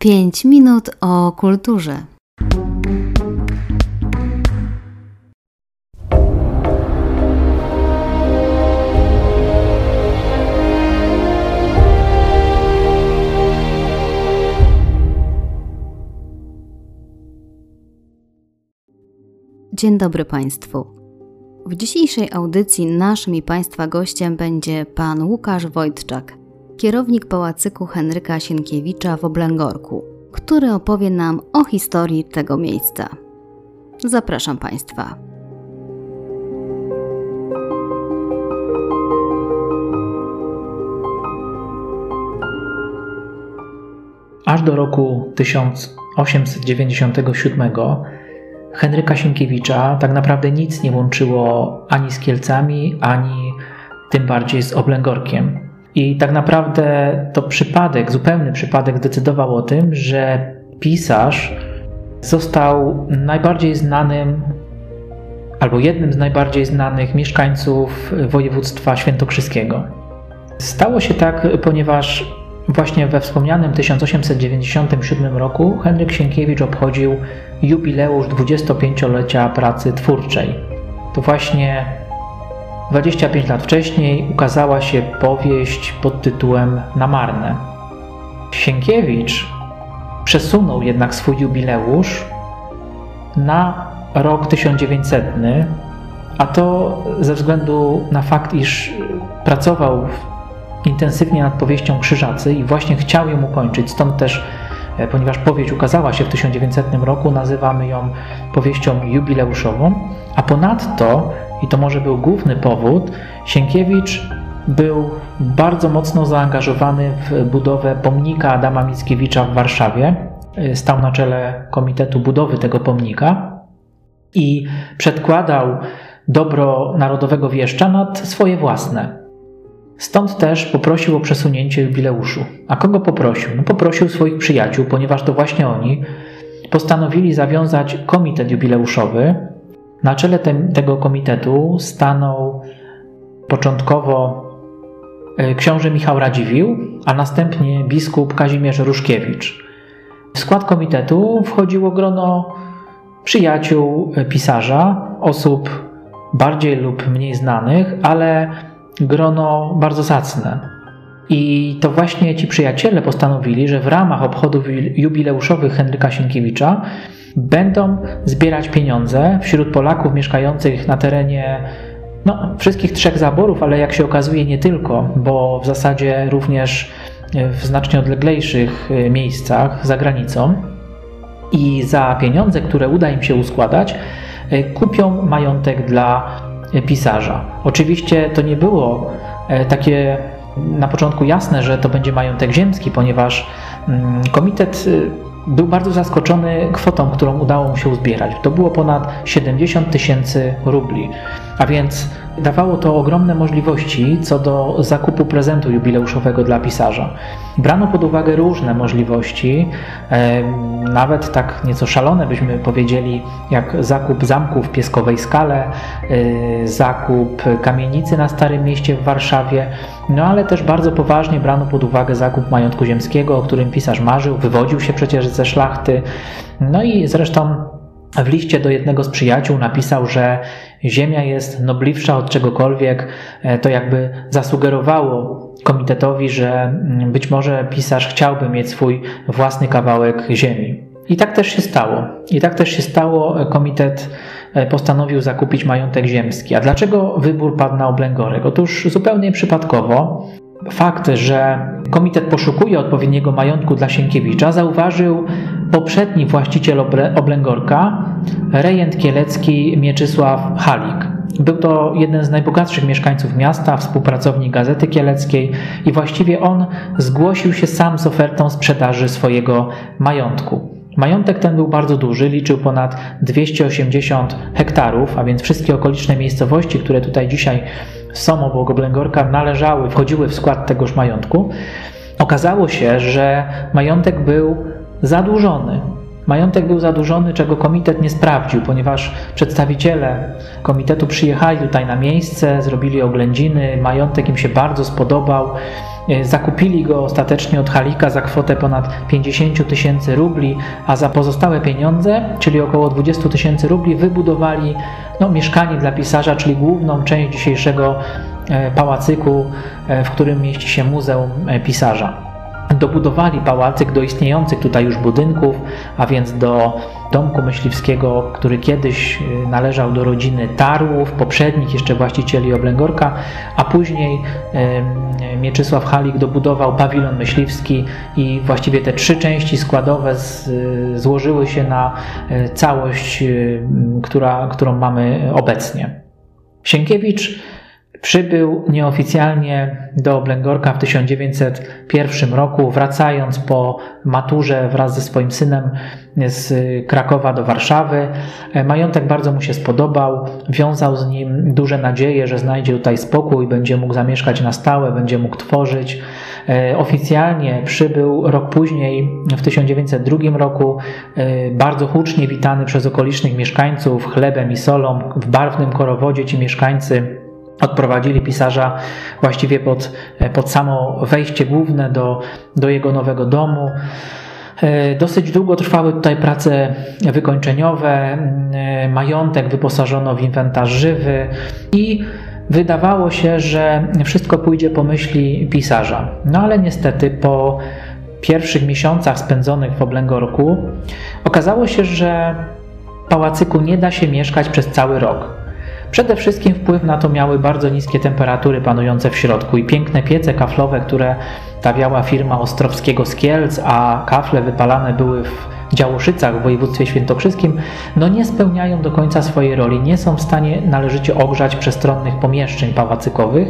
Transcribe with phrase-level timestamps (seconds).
[0.00, 2.04] 5 minut o kulturze.
[19.72, 20.86] Dzień dobry Państwu.
[21.66, 26.39] W dzisiejszej audycji naszym i Państwa gościem będzie pan Łukasz Wojtczak,
[26.80, 33.08] kierownik pałacyku Henryka Sienkiewicza w Oblęgorku, który opowie nam o historii tego miejsca.
[34.04, 35.14] Zapraszam Państwa.
[44.46, 47.70] Aż do roku 1897
[48.74, 53.52] Henryka Sienkiewicza tak naprawdę nic nie łączyło ani z Kielcami, ani
[54.10, 55.69] tym bardziej z Oblęgorkiem.
[55.94, 61.56] I tak naprawdę to przypadek, zupełny przypadek zdecydował o tym, że pisarz
[62.20, 64.42] został najbardziej znanym
[65.60, 69.82] albo jednym z najbardziej znanych mieszkańców województwa świętokrzyskiego.
[70.58, 72.34] Stało się tak, ponieważ
[72.68, 77.16] właśnie we wspomnianym 1897 roku Henryk Sienkiewicz obchodził
[77.62, 80.54] jubileusz 25-lecia pracy twórczej.
[81.14, 81.84] To właśnie
[82.90, 87.56] 25 lat wcześniej ukazała się powieść pod tytułem Na marne.
[88.50, 89.46] Sienkiewicz
[90.24, 92.24] przesunął jednak swój jubileusz
[93.36, 95.24] na rok 1900,
[96.38, 98.92] a to ze względu na fakt, iż
[99.44, 100.08] pracował
[100.84, 104.44] intensywnie nad powieścią Krzyżacy i właśnie chciał ją ukończyć, stąd też
[104.98, 108.08] e, ponieważ powieść ukazała się w 1900 roku, nazywamy ją
[108.54, 109.94] powieścią jubileuszową,
[110.36, 113.10] a ponadto i to może był główny powód,
[113.44, 114.28] Sienkiewicz
[114.68, 120.14] był bardzo mocno zaangażowany w budowę pomnika Adama Mickiewicza w Warszawie.
[120.74, 123.60] Stał na czele Komitetu Budowy tego pomnika
[124.34, 124.66] i
[124.98, 125.78] przedkładał
[126.28, 129.20] dobro narodowego wieszcza nad swoje własne.
[129.98, 132.44] Stąd też poprosił o przesunięcie jubileuszu.
[132.68, 133.50] A kogo poprosił?
[133.56, 136.02] No poprosił swoich przyjaciół, ponieważ to właśnie oni
[136.70, 139.49] postanowili zawiązać komitet jubileuszowy,
[140.02, 142.62] na czele te, tego komitetu stanął
[143.48, 144.44] początkowo
[145.38, 149.64] e, książę Michał Radziwiłł, a następnie biskup Kazimierz Ruszkiewicz.
[150.34, 152.54] W skład komitetu wchodziło grono
[153.24, 155.90] przyjaciół e, pisarza, osób
[156.34, 158.50] bardziej lub mniej znanych, ale
[159.00, 160.60] grono bardzo zacne.
[161.28, 164.64] I to właśnie ci przyjaciele postanowili, że w ramach obchodów
[164.96, 166.82] jubileuszowych Henryka Sienkiewicza
[167.36, 171.60] będą zbierać pieniądze wśród Polaków mieszkających na terenie
[172.26, 176.90] no, wszystkich trzech zaborów, ale jak się okazuje nie tylko, bo w zasadzie również
[177.34, 180.54] w znacznie odleglejszych e, miejscach za granicą.
[181.52, 183.94] I za pieniądze, które uda im się uskładać,
[184.50, 186.26] e, kupią majątek dla
[186.86, 187.44] pisarza.
[187.64, 189.10] Oczywiście to nie było
[189.48, 190.18] e, takie
[190.56, 193.46] na początku jasne, że to będzie majątek ziemski, ponieważ
[193.88, 194.88] mm, komitet
[195.46, 198.32] był bardzo zaskoczony kwotą, którą udało mu się uzbierać.
[198.42, 201.10] To było ponad 70 tysięcy rubli,
[201.58, 207.14] a więc dawało to ogromne możliwości co do zakupu prezentu jubileuszowego dla pisarza.
[207.58, 209.68] Brano pod uwagę różne możliwości,
[210.92, 218.16] nawet tak nieco szalone byśmy powiedzieli, jak zakup zamku w Pieskowej Skale, e, zakup kamienicy
[218.16, 219.66] na Starym Mieście w Warszawie,
[220.08, 224.36] no ale też bardzo poważnie brano pod uwagę zakup majątku ziemskiego, o którym pisarz marzył,
[224.36, 226.02] wywodził się przecież ze szlachty.
[226.60, 227.64] No i zresztą
[228.16, 230.38] w liście do jednego z przyjaciół napisał, że
[230.84, 233.08] Ziemia jest nobliwsza od czegokolwiek.
[233.42, 240.24] E, to jakby zasugerowało komitetowi, że mm, być może pisarz chciałby mieć swój własny kawałek
[240.30, 240.84] ziemi.
[241.08, 242.02] I tak też się stało.
[242.30, 243.46] I tak też się stało.
[243.46, 244.10] Komitet
[244.54, 246.54] e, postanowił zakupić majątek ziemski.
[246.54, 248.46] A dlaczego wybór padł na Oblęgorek?
[248.46, 250.26] Otóż zupełnie przypadkowo
[250.70, 251.58] fakt, że
[251.90, 255.26] komitet poszukuje odpowiedniego majątku dla Sienkiewicza, zauważył
[255.70, 256.80] poprzedni właściciel
[257.16, 258.04] Oblęgorka,
[258.52, 261.06] rejent kielecki Mieczysław Halik.
[261.40, 265.52] Był to jeden z najbogatszych mieszkańców miasta, współpracownik Gazety Kieleckiej
[265.86, 266.66] i właściwie on
[266.98, 269.68] zgłosił się sam z ofertą sprzedaży swojego
[269.98, 270.68] majątku.
[270.96, 277.00] Majątek ten był bardzo duży, liczył ponad 280 hektarów, a więc wszystkie okoliczne miejscowości, które
[277.00, 277.62] tutaj dzisiaj
[278.12, 281.50] są obok Oblęgorka, należały, wchodziły w skład tegoż majątku.
[282.18, 283.44] Okazało się, że
[283.74, 284.56] majątek był
[285.02, 285.80] zadłużony.
[286.26, 290.32] Majątek był zadłużony, czego komitet nie sprawdził, ponieważ przedstawiciele
[290.62, 295.48] komitetu przyjechali tutaj na miejsce, zrobili oględziny, majątek im się bardzo spodobał
[296.22, 300.56] Zakupili go ostatecznie od Halika za kwotę ponad 50 tysięcy rubli,
[300.86, 304.74] a za pozostałe pieniądze, czyli około 20 tysięcy rubli, wybudowali
[305.20, 307.94] no, mieszkanie dla pisarza, czyli główną część dzisiejszego
[308.74, 309.44] pałacyku,
[310.04, 311.30] w którym mieści się Muzeum
[311.64, 312.29] Pisarza
[312.74, 315.56] dobudowali pałacyk do istniejących tutaj już budynków,
[315.96, 316.80] a więc do
[317.12, 323.14] domku myśliwskiego, który kiedyś y, należał do rodziny Tarłów, poprzednich jeszcze właścicieli Oblęgorka,
[323.56, 324.22] a później
[325.40, 327.84] Mieczysław Halik dobudował pawilon myśliwski
[328.16, 330.50] i właściwie te trzy części składowe z,
[331.00, 331.94] złożyły się na
[332.30, 333.62] y, całość, y,
[334.02, 336.00] która, którą mamy obecnie.
[336.62, 337.40] Sienkiewicz
[338.00, 345.70] Przybył nieoficjalnie do Oblęgorka w 1901 roku, wracając po maturze wraz ze swoim synem
[346.26, 346.52] z
[346.86, 348.08] Krakowa do Warszawy.
[348.64, 353.76] Majątek bardzo mu się spodobał, wiązał z nim duże nadzieje, że znajdzie tutaj spokój, będzie
[353.76, 356.02] mógł zamieszkać na stałe, będzie mógł tworzyć.
[356.76, 360.78] Oficjalnie przybył rok później, w 1902 roku,
[361.52, 364.98] bardzo hucznie witany przez okolicznych mieszkańców chlebem i solą.
[365.16, 367.19] W barwnym korowodzie ci mieszkańcy
[367.60, 368.76] odprowadzili pisarza
[369.22, 369.92] właściwie pod,
[370.32, 372.20] pod samo wejście główne do,
[372.56, 373.70] do jego nowego domu.
[374.62, 376.74] E, dosyć długo trwały tutaj prace
[377.12, 378.18] wykończeniowe,
[378.52, 381.28] e, majątek wyposażono w inwentarz żywy
[381.72, 382.04] i
[382.50, 386.08] wydawało się, że wszystko pójdzie po myśli pisarza.
[386.24, 387.58] No ale niestety po
[388.20, 390.56] pierwszych miesiącach spędzonych w Oblęgorku
[391.24, 392.34] okazało się, że
[393.08, 395.39] pałacyku nie da się mieszkać przez cały rok.
[395.90, 400.34] Przede wszystkim wpływ na to miały bardzo niskie temperatury panujące w środku i piękne piece
[400.34, 401.16] kaflowe, które
[401.60, 407.56] stawiała firma Ostrowskiego z Kielc, a kafle wypalane były w Działoszycach w województwie świętokrzyskim,
[407.96, 412.74] no nie spełniają do końca swojej roli, nie są w stanie należycie ogrzać przestronnych pomieszczeń
[412.74, 413.48] pałacykowych.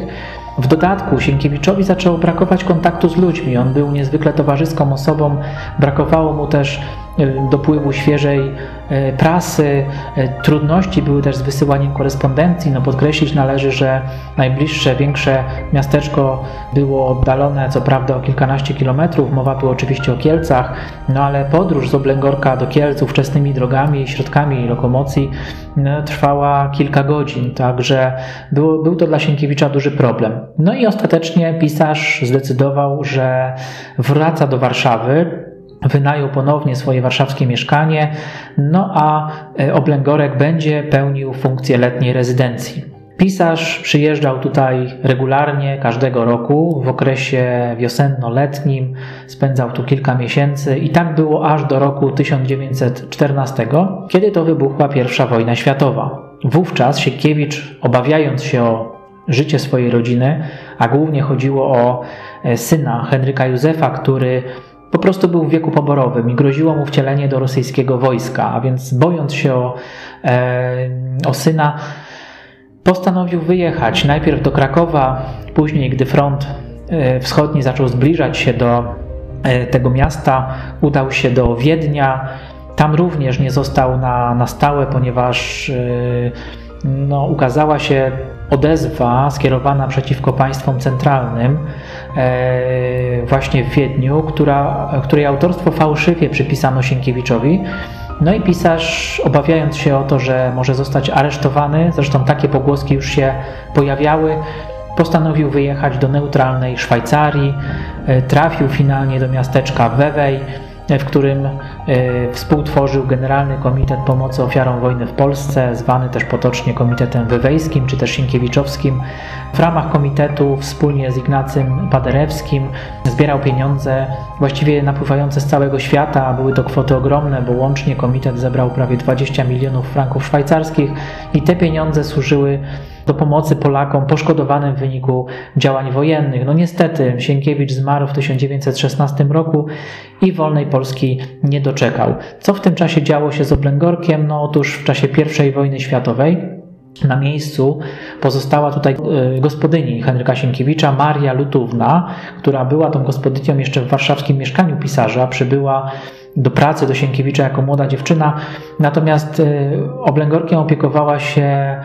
[0.59, 3.57] W dodatku Sienkiewiczowi zaczęło brakować kontaktu z ludźmi.
[3.57, 5.37] On był niezwykle towarzyską osobą,
[5.79, 6.81] brakowało mu też
[7.51, 8.53] dopływu świeżej
[8.89, 9.85] e, prasy.
[10.17, 12.71] E, trudności były też z wysyłaniem korespondencji.
[12.71, 14.03] No podkreślić należy, że
[14.37, 16.45] najbliższe, większe miasteczko
[16.75, 19.33] było oddalone co prawda o kilkanaście kilometrów.
[19.33, 20.75] Mowa była oczywiście o Kielcach,
[21.09, 25.31] no ale podróż z Oblęgorka do Kielc ówczesnymi drogami i środkami lokomocji
[25.77, 28.13] no, trwała kilka godzin, także
[28.53, 30.41] było, był to dla Sienkiewicza duży problem.
[30.59, 33.55] No i ostatecznie pisarz zdecydował, że
[33.99, 35.45] wraca do Warszawy,
[35.83, 38.13] wynajął ponownie swoje warszawskie mieszkanie,
[38.59, 39.31] no a
[39.61, 42.91] e, Oblęgorek będzie pełnił funkcję letniej rezydencji.
[43.21, 48.95] Pisarz przyjeżdżał tutaj regularnie każdego roku w okresie wiosenno-letnim,
[49.27, 53.67] spędzał tu kilka miesięcy i tak było aż do roku 1914,
[54.09, 56.19] kiedy to wybuchła I wojna światowa.
[56.45, 60.43] Wówczas Sienkiewicz, obawiając się o życie swojej rodziny,
[60.79, 62.03] a głównie chodziło o
[62.45, 64.43] e, syna Henryka Józefa, który
[64.91, 68.95] po prostu był w wieku poborowym i groziło mu wcielenie do rosyjskiego wojska, a więc
[68.95, 69.75] bojąc się o,
[70.25, 70.91] e,
[71.27, 71.79] o syna,
[72.85, 75.23] postanowił wyjechać najpierw do Krakowa,
[75.55, 76.47] później, gdy front
[76.89, 78.95] e, wschodni zaczął zbliżać się do
[79.43, 82.29] e, tego miasta, udał się do Wiednia.
[82.77, 85.75] Tam również nie został na, na stałe, ponieważ e,
[86.85, 88.13] no, ukazała się
[88.51, 91.59] odezwa skierowana przeciwko państwom centralnym
[92.17, 97.63] e, właśnie w Wiedniu, która, której autorstwo fałszywie przypisano Sienkiewiczowi.
[98.21, 103.07] No i pisarz, obawiając się o to, że może zostać aresztowany, zresztą takie pogłoski już
[103.07, 103.35] się
[103.75, 104.37] pojawiały,
[104.97, 107.55] postanowił wyjechać do neutralnej Szwajcarii.
[108.07, 110.41] E, trafił finalnie do miasteczka Wewej
[110.99, 111.51] w którym e,
[112.33, 118.11] współtworzył Generalny Komitet Pomocy Ofiarom Wojny w Polsce, zwany też potocznie Komitetem Wywejskim czy też
[118.11, 119.01] Sienkiewiczowskim.
[119.55, 122.69] W ramach komitetu wspólnie z Ignacym Paderewskim
[123.05, 124.07] zbierał pieniądze
[124.39, 129.45] właściwie napływające z całego świata, były to kwoty ogromne, bo łącznie komitet zebrał prawie 20
[129.45, 130.91] milionów franków szwajcarskich
[131.35, 132.59] i te pieniądze służyły
[133.07, 135.27] do pomocy Polakom poszkodowanym w wyniku
[135.57, 136.47] działań wojennych.
[136.47, 139.67] No niestety Sienkiewicz zmarł w 1916 roku
[140.23, 142.15] i wolnej Polski nie doczekał.
[142.41, 144.27] Co w tym czasie działo się z Oblęgorkiem?
[144.27, 145.09] No otóż w czasie
[145.49, 146.61] I wojny światowej
[147.05, 147.79] na miejscu
[148.21, 148.97] pozostała tutaj
[149.37, 152.07] e, gospodyni Henryka Sienkiewicza, Maria Lutówna,
[152.39, 155.91] która była tą gospodynią jeszcze w warszawskim mieszkaniu pisarza, przybyła
[156.37, 158.37] do pracy do Sienkiewicza jako młoda dziewczyna,
[158.81, 159.45] natomiast e,
[160.05, 161.77] Oblęgorkiem opiekowała się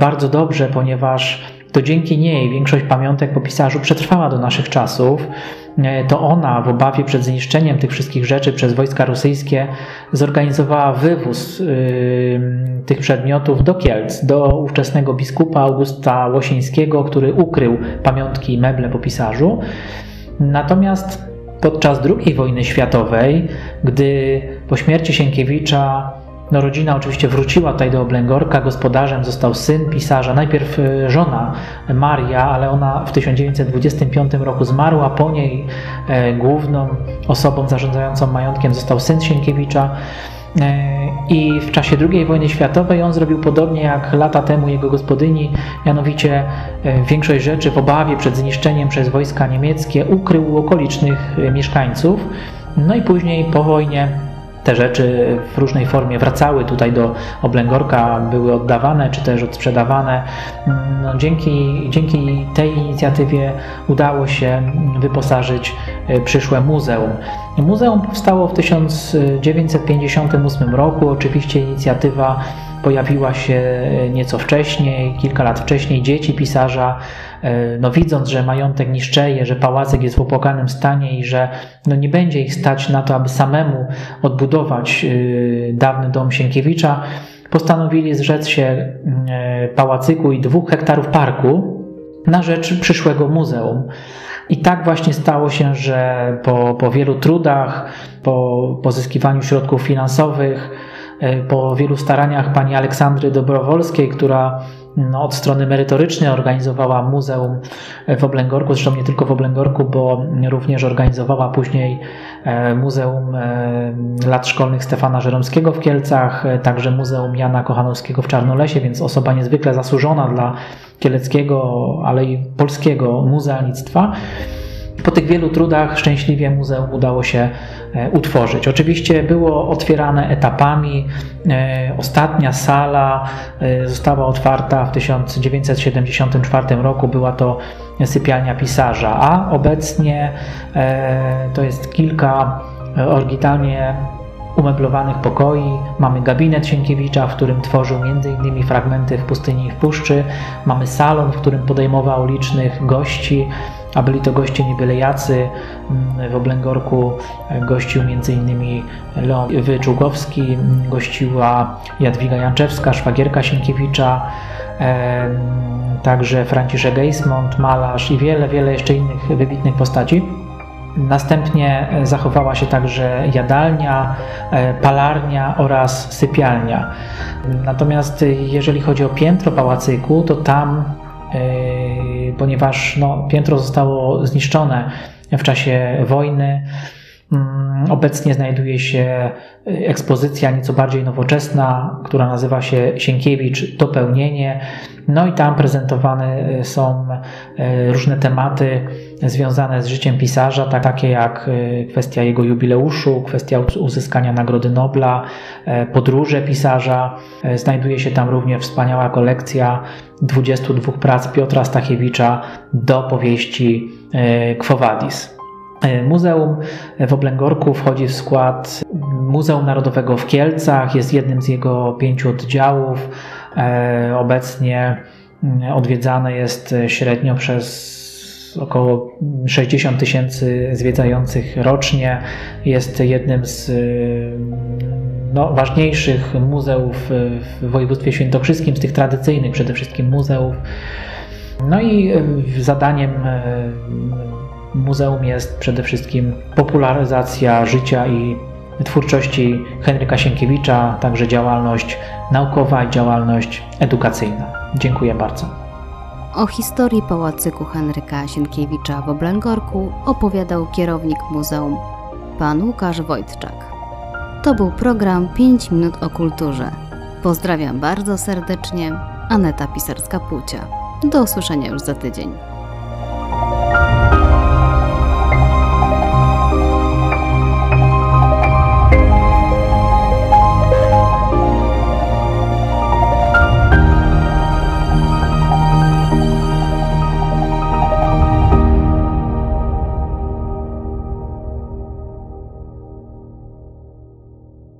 [0.00, 1.44] bardzo dobrze, ponieważ
[1.76, 5.28] to dzięki niej większość pamiątek po pisarzu przetrwała do naszych czasów.
[5.78, 9.66] E, to ona w obawie przed zniszczeniem tych wszystkich rzeczy przez wojska rosyjskie
[10.12, 12.40] zorganizowała wywóz yy,
[12.86, 18.98] tych przedmiotów do Kielc, do ówczesnego biskupa Augusta Łosińskiego, który ukrył pamiątki i meble po
[18.98, 19.60] pisarzu.
[20.40, 21.24] Natomiast
[21.60, 23.48] podczas II wojny światowej,
[23.84, 26.12] gdy po śmierci Sienkiewicza
[26.52, 31.52] no, rodzina oczywiście wróciła tutaj do Oblęgorka, gospodarzem został syn pisarza, najpierw e, żona
[31.94, 35.66] Maria, ale ona w 1925 roku zmarła, po niej
[36.08, 36.88] e, główną
[37.28, 39.90] osobą zarządzającą majątkiem został syn Sienkiewicza.
[40.60, 40.96] E,
[41.28, 45.52] I w czasie II wojny światowej on zrobił podobnie jak lata temu jego gospodyni,
[45.86, 46.44] mianowicie
[47.08, 52.20] większość rzeczy w obawie przed zniszczeniem przez wojska niemieckie ukrył u okolicznych mieszkańców.
[52.76, 54.08] No i później po wojnie
[54.66, 60.22] te rzeczy w różnej formie wracały tutaj do Oblęgorka, były oddawane czy też odsprzedawane.
[61.02, 63.52] No, dzięki, dzięki tej inicjatywie
[63.88, 65.76] udało się wyposażyć
[66.08, 67.10] e, przyszłe muzeum.
[67.58, 71.08] Muzeum powstało w 1958 roku.
[71.08, 72.40] Oczywiście inicjatywa
[72.82, 76.02] pojawiła się e, nieco wcześniej, kilka lat wcześniej.
[76.02, 76.98] Dzieci pisarza,
[77.42, 81.48] e, no widząc, że majątek niszczeje, że pałacek jest w opłakanym stanie i że
[81.86, 83.86] no nie będzie ich stać na to, aby samemu
[84.22, 87.02] odbudować e, dawny dom Sienkiewicza,
[87.50, 88.92] postanowili zrzec się
[89.76, 91.82] pałacyku i dwóch hektarów parku
[92.26, 93.88] na rzecz przyszłego muzeum.
[94.48, 97.86] I tak właśnie stało się, że po, po wielu trudach,
[98.22, 100.70] po pozyskiwaniu środków finansowych,
[101.48, 104.60] po wielu staraniach pani Aleksandry Dobrowolskiej, która
[104.96, 107.60] no, od strony merytorycznej organizowała muzeum
[108.18, 112.00] w Oblęgorku, zresztą nie tylko w Oblęgorku, bo również organizowała później
[112.44, 113.94] e, Muzeum e,
[114.26, 119.74] Lat Szkolnych Stefana Żeromskiego w Kielcach, także Muzeum Jana Kochanowskiego w Czarnolesie, więc osoba niezwykle
[119.74, 120.54] zasłużona dla
[120.98, 124.12] kieleckiego, ale i polskiego muzealnictwa.
[125.04, 127.48] Po tych wielu trudach szczęśliwie muzeum udało się
[127.94, 128.68] e, utworzyć.
[128.68, 131.06] Oczywiście było otwierane etapami.
[131.50, 133.24] E, ostatnia sala
[133.60, 137.08] e, została otwarta w 1974 roku.
[137.08, 137.58] Była to
[138.04, 140.32] sypialnia pisarza, a obecnie
[141.54, 142.60] to jest kilka
[143.08, 143.94] oryginalnie
[144.56, 145.78] umeblowanych pokoi.
[145.98, 148.62] Mamy gabinet Sienkiewicza, w którym tworzył m.in.
[148.62, 150.24] fragmenty w pustyni i w puszczy.
[150.66, 153.48] Mamy salon, w którym podejmował licznych gości
[153.96, 155.48] a byli to goście nie byle jacy.
[156.30, 157.12] W Oblęgorku
[157.68, 158.82] gościł m.in.
[159.16, 160.58] Leon Wyczółkowski,
[160.88, 164.26] gościła Jadwiga Janczewska, szwagierka Sienkiewicza,
[166.02, 170.22] także Franciszek Geismont, malarz i wiele, wiele jeszcze innych wybitnych postaci.
[170.96, 174.16] Następnie zachowała się także jadalnia,
[174.50, 176.90] e, palarnia oraz sypialnia.
[177.64, 180.84] Natomiast jeżeli chodzi o piętro pałacyku, to tam
[182.38, 184.90] ponieważ no, piętro zostało zniszczone
[185.32, 186.66] w czasie wojny.
[187.32, 189.30] Mm, obecnie znajduje się
[189.64, 194.60] ekspozycja nieco bardziej nowoczesna, która nazywa się Sienkiewicz Dopełnienie.
[195.08, 197.06] No i tam prezentowane są
[197.58, 198.86] e, różne tematy
[199.22, 205.22] związane z życiem pisarza, tak, takie jak e, kwestia jego jubileuszu, kwestia uzyskania Nagrody Nobla,
[205.64, 207.16] e, podróże pisarza.
[207.54, 209.82] Znajduje się tam również wspaniała kolekcja
[210.22, 212.42] 22 prac Piotra Stachiewicza
[212.72, 213.88] do powieści
[214.58, 215.35] Quo Vadis.
[216.08, 216.56] Muzeum
[217.08, 218.84] w Oblęgorku wchodzi w skład
[219.20, 223.08] Muzeum Narodowego w Kielcach, jest jednym z jego pięciu oddziałów.
[224.18, 224.96] Obecnie
[225.74, 227.96] odwiedzane jest średnio przez
[228.60, 229.12] około
[229.46, 232.20] 60 tysięcy zwiedzających rocznie.
[232.64, 233.72] Jest jednym z
[235.34, 237.10] no, ważniejszych muzeów
[237.60, 240.56] w województwie świętokrzyskim, z tych tradycyjnych przede wszystkim muzeów.
[241.68, 242.12] No i
[242.58, 243.10] zadaniem
[244.74, 248.36] muzeum jest przede wszystkim popularyzacja życia i
[248.84, 251.98] twórczości Henryka Sienkiewicza, także działalność
[252.32, 254.44] naukowa i działalność edukacyjna.
[254.74, 255.46] Dziękuję bardzo.
[256.34, 261.76] O historii pałacyku Henryka Sienkiewicza w Oblęgorku opowiadał kierownik muzeum,
[262.38, 263.54] pan Łukasz Wojtczak.
[264.42, 266.70] To był program 5 minut o kulturze.
[267.22, 268.92] Pozdrawiam bardzo serdecznie,
[269.28, 270.58] Aneta Pisarska-Płócia.
[271.04, 272.32] Do usłyszenia już za tydzień.